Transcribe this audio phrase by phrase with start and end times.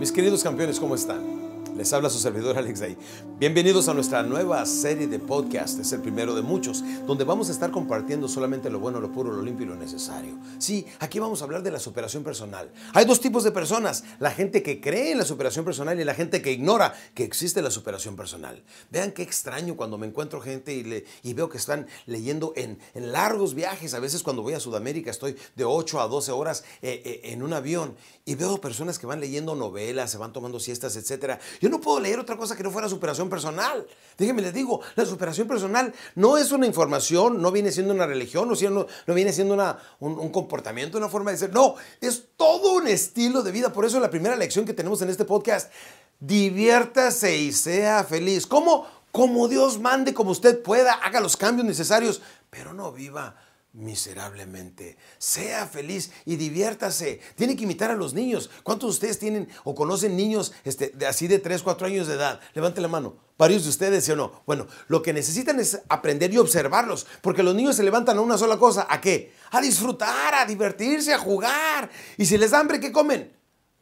[0.00, 1.49] Mis queridos campeones, ¿cómo están?
[1.80, 2.94] Les habla su servidor Alex Day.
[3.38, 5.80] Bienvenidos a nuestra nueva serie de podcast.
[5.80, 9.32] Es el primero de muchos, donde vamos a estar compartiendo solamente lo bueno, lo puro,
[9.32, 10.38] lo limpio y lo necesario.
[10.58, 12.70] Sí, aquí vamos a hablar de la superación personal.
[12.92, 16.12] Hay dos tipos de personas: la gente que cree en la superación personal y la
[16.12, 18.62] gente que ignora que existe la superación personal.
[18.90, 22.78] Vean qué extraño cuando me encuentro gente y, le, y veo que están leyendo en,
[22.92, 23.94] en, largos viajes.
[23.94, 27.42] A veces cuando voy a Sudamérica estoy de 8 a 12 horas eh, eh, en
[27.42, 31.40] un avión y veo personas que van leyendo novelas, se van tomando siestas, etcétera.
[31.62, 33.86] Yo no puedo leer otra cosa que no fuera superación personal.
[34.18, 38.48] Déjenme les digo, la superación personal no es una información, no viene siendo una religión,
[38.48, 41.52] no, viene siendo una, un, comportamiento, una forma de ser.
[41.52, 43.72] No, es todo un estilo de vida.
[43.72, 45.72] Por eso la primera lección que tenemos en este podcast,
[46.18, 48.46] diviértase y sea feliz.
[48.46, 53.36] Como Dios mande, como usted pueda, haga los cambios necesarios, pero no viva
[53.72, 54.96] miserablemente.
[55.18, 57.20] Sea feliz y diviértase.
[57.36, 58.50] Tiene que imitar a los niños.
[58.62, 62.14] ¿Cuántos de ustedes tienen o conocen niños este, de, así de 3, 4 años de
[62.14, 62.40] edad?
[62.54, 63.16] Levante la mano.
[63.38, 64.42] ¿Varios de ustedes, sí o no?
[64.46, 68.36] Bueno, lo que necesitan es aprender y observarlos, porque los niños se levantan a una
[68.36, 68.86] sola cosa.
[68.90, 69.32] ¿A qué?
[69.50, 71.90] A disfrutar, a divertirse, a jugar.
[72.18, 73.32] Y si les da hambre, ¿qué comen?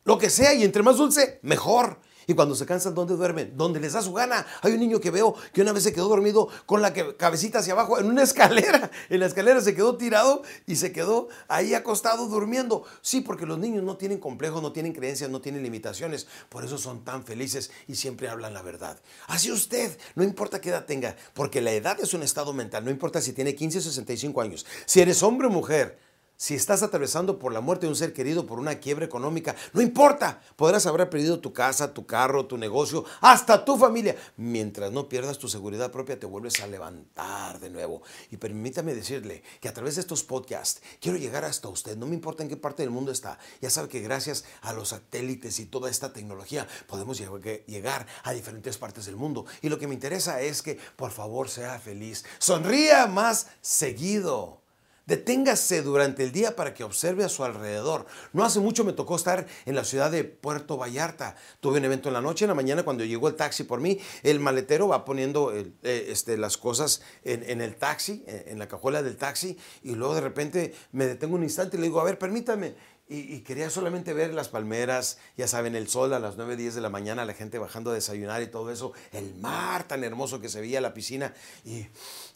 [0.04, 2.00] Lo que sea, y entre más dulce, mejor.
[2.28, 3.56] Y cuando se cansan, ¿dónde duermen?
[3.56, 4.46] Donde les da su gana.
[4.60, 7.72] Hay un niño que veo que una vez se quedó dormido con la cabecita hacia
[7.72, 8.90] abajo en una escalera.
[9.08, 12.84] En la escalera se quedó tirado y se quedó ahí acostado durmiendo.
[13.00, 16.26] Sí, porque los niños no tienen complejos, no tienen creencias, no tienen limitaciones.
[16.50, 19.00] Por eso son tan felices y siempre hablan la verdad.
[19.26, 22.84] Así usted, no importa qué edad tenga, porque la edad es un estado mental.
[22.84, 24.66] No importa si tiene 15 o 65 años.
[24.84, 25.98] Si eres hombre o mujer,
[26.38, 29.82] si estás atravesando por la muerte de un ser querido, por una quiebra económica, no
[29.82, 34.14] importa, podrás haber perdido tu casa, tu carro, tu negocio, hasta tu familia.
[34.36, 38.02] Mientras no pierdas tu seguridad propia, te vuelves a levantar de nuevo.
[38.30, 42.14] Y permítame decirle que a través de estos podcasts quiero llegar hasta usted, no me
[42.14, 43.40] importa en qué parte del mundo está.
[43.60, 48.78] Ya sabe que gracias a los satélites y toda esta tecnología podemos llegar a diferentes
[48.78, 49.44] partes del mundo.
[49.60, 54.67] Y lo que me interesa es que por favor sea feliz, sonría más seguido.
[55.08, 58.04] Deténgase durante el día para que observe a su alrededor.
[58.34, 61.34] No hace mucho me tocó estar en la ciudad de Puerto Vallarta.
[61.60, 63.98] Tuve un evento en la noche, en la mañana cuando llegó el taxi por mí,
[64.22, 69.02] el maletero va poniendo eh, este, las cosas en, en, el taxi, en la cajuela
[69.02, 72.18] del taxi, y luego de repente me detengo un instante y le digo, a ver,
[72.18, 72.74] permítame.
[73.10, 76.82] Y, quería solamente ver las palmeras, ya saben, el sol a las 9, 10 de
[76.82, 80.50] la mañana, la gente bajando a desayunar y todo eso, el mar tan hermoso que
[80.50, 81.32] se veía, la piscina.
[81.64, 81.86] Y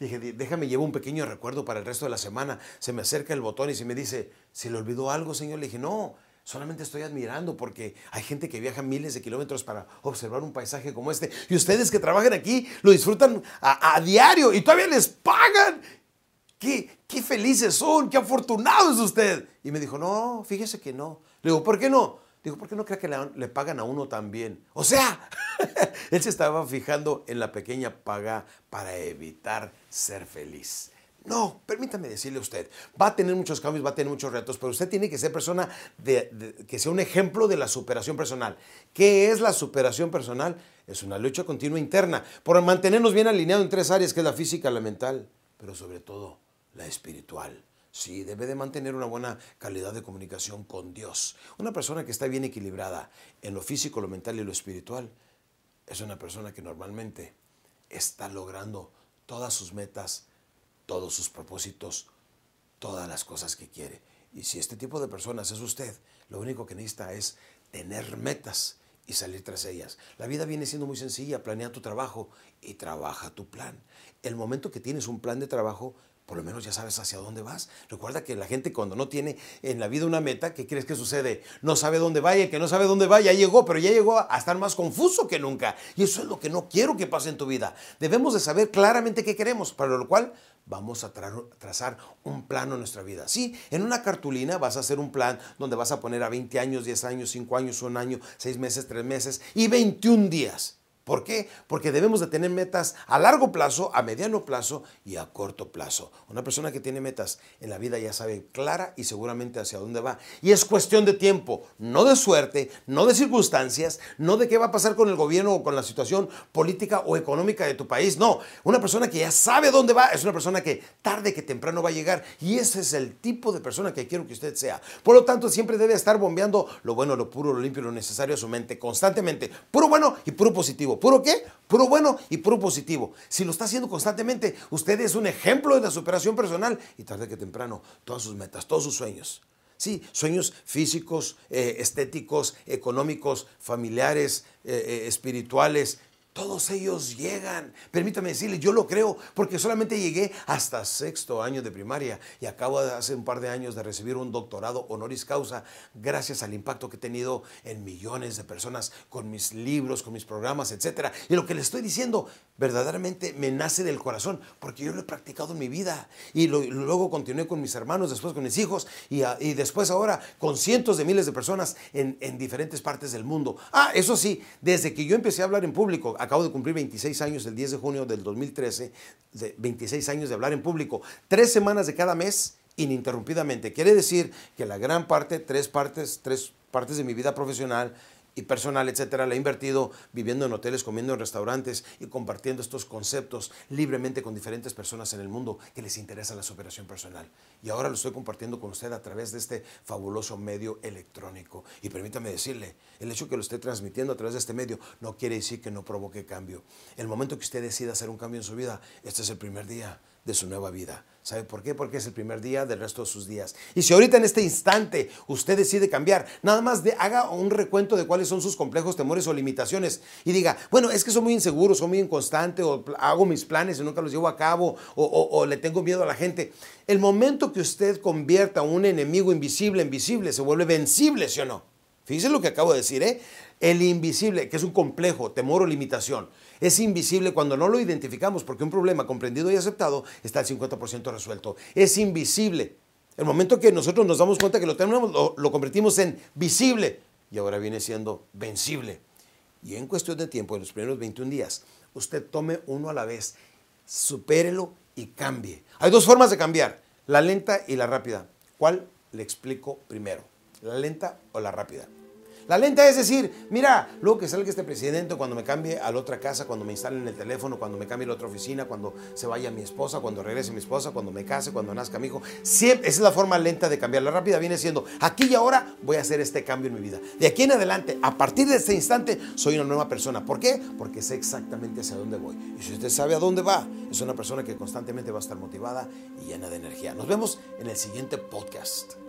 [0.01, 2.59] dije, déjame, llevo un pequeño recuerdo para el resto de la semana.
[2.79, 5.59] Se me acerca el botón y se me dice, ¿se le olvidó algo, señor?
[5.59, 9.87] Le dije, no, solamente estoy admirando porque hay gente que viaja miles de kilómetros para
[10.01, 11.31] observar un paisaje como este.
[11.51, 15.83] Y ustedes que trabajan aquí lo disfrutan a, a diario y todavía les pagan.
[16.63, 19.49] ¿Qué, qué felices son, qué afortunado es usted.
[19.65, 21.19] Y me dijo, no, fíjese que no.
[21.43, 22.21] Le digo, ¿por qué no?
[22.45, 24.65] Digo, ¿por qué no cree que le, le pagan a uno también?
[24.73, 25.29] O sea,
[26.13, 30.93] él se estaba fijando en la pequeña paga para evitar ser feliz.
[31.25, 34.57] No, permítame decirle a usted, va a tener muchos cambios, va a tener muchos retos,
[34.57, 35.69] pero usted tiene que ser persona
[35.99, 38.57] de, de, que sea un ejemplo de la superación personal.
[38.93, 40.57] ¿Qué es la superación personal?
[40.87, 44.33] Es una lucha continua interna por mantenernos bien alineados en tres áreas, que es la
[44.33, 46.41] física, la mental, pero sobre todo
[46.75, 47.65] la espiritual.
[47.91, 51.37] Sí, debe de mantener una buena calidad de comunicación con Dios.
[51.59, 53.11] Una persona que está bien equilibrada
[53.43, 55.11] en lo físico, lo mental y lo espiritual
[55.87, 57.35] es una persona que normalmente
[57.91, 58.93] está logrando
[59.27, 60.27] todas sus metas,
[60.87, 62.09] todos sus propósitos,
[62.79, 64.01] todas las cosas que quiere.
[64.33, 65.95] Y si este tipo de personas es usted,
[66.31, 67.37] lo único que necesita es
[67.71, 69.99] tener metas y salir tras ellas.
[70.17, 72.31] La vida viene siendo muy sencilla, planea tu trabajo
[72.61, 73.83] y trabaja tu plan.
[74.23, 75.95] El momento que tienes un plan de trabajo,
[76.27, 77.69] por lo menos ya sabes hacia dónde vas.
[77.89, 80.95] Recuerda que la gente cuando no tiene en la vida una meta, ¿qué crees que
[80.95, 81.43] sucede?
[81.61, 84.39] No sabe dónde vaya, que no sabe dónde va, ya llegó, pero ya llegó a
[84.39, 85.77] estar más confuso que nunca.
[85.97, 87.75] Y eso es lo que no quiero que pase en tu vida.
[88.01, 90.33] Debemos de saber claramente qué queremos, para lo cual
[90.65, 93.29] vamos a trazar un plano en nuestra vida.
[93.29, 96.59] Sí, en una cartulina vas a hacer un plan donde vas a poner a 20
[96.61, 100.79] años, 10 años, 5 años, 1 año, 6 meses, 3 meses y 21 días.
[101.05, 101.49] ¿Por qué?
[101.67, 106.13] Porque debemos de tener metas a largo plazo, a mediano plazo y a corto plazo.
[106.29, 110.01] Una persona que tiene metas en la vida ya sabe clara y seguramente hacia dónde
[110.01, 110.19] va.
[110.43, 114.67] Y es cuestión de tiempo, no de suerte, no de circunstancias, no de qué va
[114.67, 118.17] a pasar con el gobierno o con la situación política o económica de tu país.
[118.17, 121.83] No, una persona que ya sabe dónde va es una persona que tarde que temprano
[121.83, 122.25] va a llegar.
[122.41, 124.81] Y ese es el tipo de persona que quiero que usted sea.
[125.03, 128.35] Por lo tanto, siempre debe estar bombeando lo bueno, lo puro, lo limpio, lo necesario
[128.35, 129.51] a su mente constantemente.
[129.71, 130.99] Puro bueno y puro positivo.
[131.03, 131.43] ¿Puro qué?
[131.67, 133.13] Puro bueno y puro positivo.
[133.29, 137.27] Si lo está haciendo constantemente, usted es un ejemplo de la superación personal y tarde
[137.27, 139.43] que temprano, todas sus metas, todos sus sueños
[139.83, 145.99] Sí, sueños físicos, eh, estéticos, económicos, familiares, eh, eh, espirituales,
[146.33, 147.73] todos ellos llegan.
[147.91, 152.83] Permítame decirle, yo lo creo porque solamente llegué hasta sexto año de primaria y acabo
[152.83, 155.65] de hace un par de años de recibir un doctorado honoris causa
[155.95, 160.25] gracias al impacto que he tenido en millones de personas con mis libros, con mis
[160.25, 161.09] programas, etc.
[161.29, 162.27] Y lo que le estoy diciendo
[162.57, 167.11] verdaderamente me nace del corazón porque yo lo he practicado en mi vida y, luego
[167.11, 171.05] continué con mis hermanos, después con mis hijos y, y después ahora con cientos de
[171.05, 173.57] miles de personas en, en diferentes partes del mundo.
[173.73, 177.21] Ah, eso sí, desde que yo empecé a hablar en público, acabo de cumplir 26
[177.23, 178.93] años el 10 de junio del 2013,
[179.59, 183.73] 26 años de hablar en público, tres semanas de cada mes ininterrumpidamente.
[183.73, 187.95] Quiere decir que la gran parte, tres partes, tres partes de mi vida profesional
[188.35, 192.85] y personal, etcétera, la he invertido viviendo en hoteles, comiendo en restaurantes y compartiendo estos
[192.85, 197.29] conceptos libremente con diferentes personas en el mundo que les interesa la superación personal.
[197.63, 201.65] Y ahora lo estoy compartiendo con usted a través de este fabuloso medio electrónico.
[201.83, 205.17] Y permítame decirle, el hecho que lo esté transmitiendo a través de este medio no
[205.17, 206.63] quiere decir que no provoque cambio.
[206.97, 209.67] El momento que usted decida hacer un cambio en su vida, este es el primer
[209.67, 211.05] día de su nueva vida.
[211.23, 211.73] ¿Sabe por qué?
[211.75, 213.55] Porque es el primer día del resto de sus días.
[213.77, 217.97] Y si ahorita en este instante usted decide cambiar, nada más de, haga un recuento
[217.97, 221.33] de cuáles son sus complejos, temores o limitaciones y diga, bueno, es que soy muy
[221.33, 225.29] inseguro, soy muy inconstante o hago mis planes y nunca los llevo a cabo o,
[225.31, 226.53] o le tengo miedo a la gente.
[226.89, 231.41] El momento que usted convierta a un enemigo invisible en visible, se vuelve vencible, ¿sí
[231.41, 231.73] o no?
[232.05, 233.21] Fíjese lo que acabo de decir, ¿eh?
[233.61, 236.29] El invisible, que es un complejo, temor o limitación,
[236.61, 241.13] es invisible cuando no lo identificamos, porque un problema comprendido y aceptado está al 50%
[241.13, 241.57] resuelto.
[241.75, 242.77] Es invisible.
[243.17, 247.01] El momento que nosotros nos damos cuenta que lo tenemos, lo, convertimos en visible
[247.31, 249.01] y ahora viene siendo vencible.
[249.63, 251.63] Y en cuestión de tiempo, en los primeros 21 días,
[251.95, 253.37] usted tome uno a la vez,
[253.87, 255.63] supérelo y cambie.
[255.79, 258.29] Hay dos formas de cambiar, la lenta y la rápida.
[258.59, 260.32] ¿Cuál le explico primero?
[260.63, 261.89] ¿La lenta o la rápida?
[262.49, 265.99] La lenta es decir, mira, luego que salga este presidente, cuando me cambie a la
[265.99, 268.95] otra casa, cuando me instalen el teléfono, cuando me cambie a la otra oficina, cuando
[269.15, 272.23] se vaya mi esposa, cuando regrese mi esposa, cuando me case, cuando nazca mi hijo.
[272.43, 274.05] Siempre, esa es la forma lenta de cambiar.
[274.05, 277.01] La rápida viene siendo, aquí y ahora voy a hacer este cambio en mi vida.
[277.19, 280.25] De aquí en adelante, a partir de este instante, soy una nueva persona.
[280.25, 280.61] ¿Por qué?
[280.79, 282.37] Porque sé exactamente hacia dónde voy.
[282.59, 285.37] Y si usted sabe a dónde va, es una persona que constantemente va a estar
[285.37, 285.89] motivada
[286.21, 286.95] y llena de energía.
[286.95, 289.02] Nos vemos en el siguiente podcast.